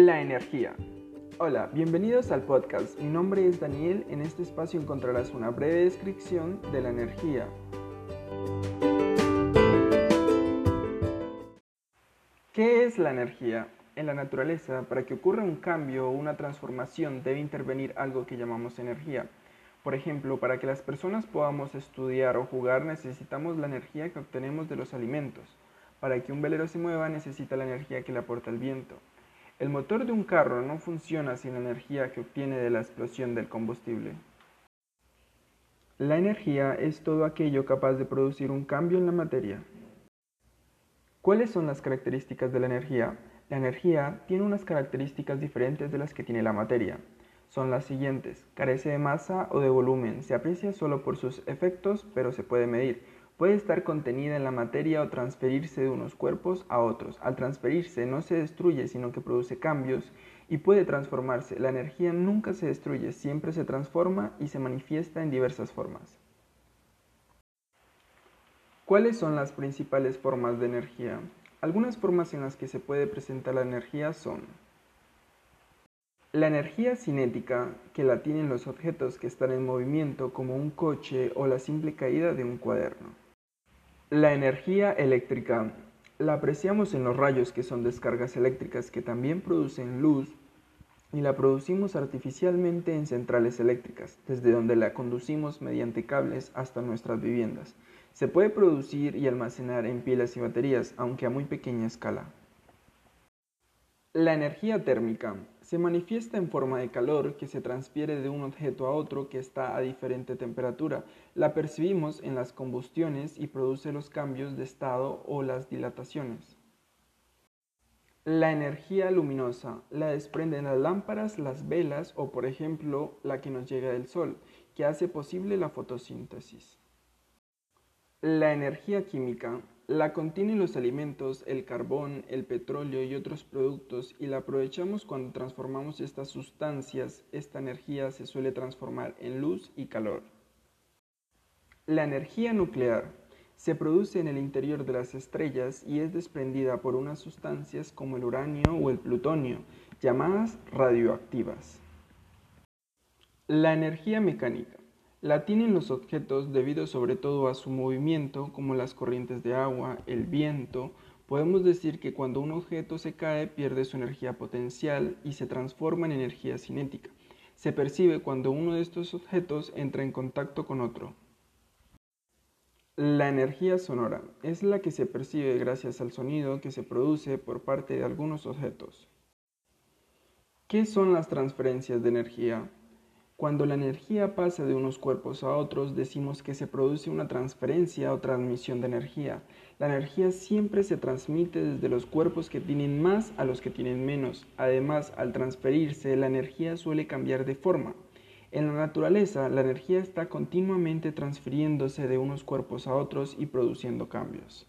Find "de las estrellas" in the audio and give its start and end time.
144.84-145.82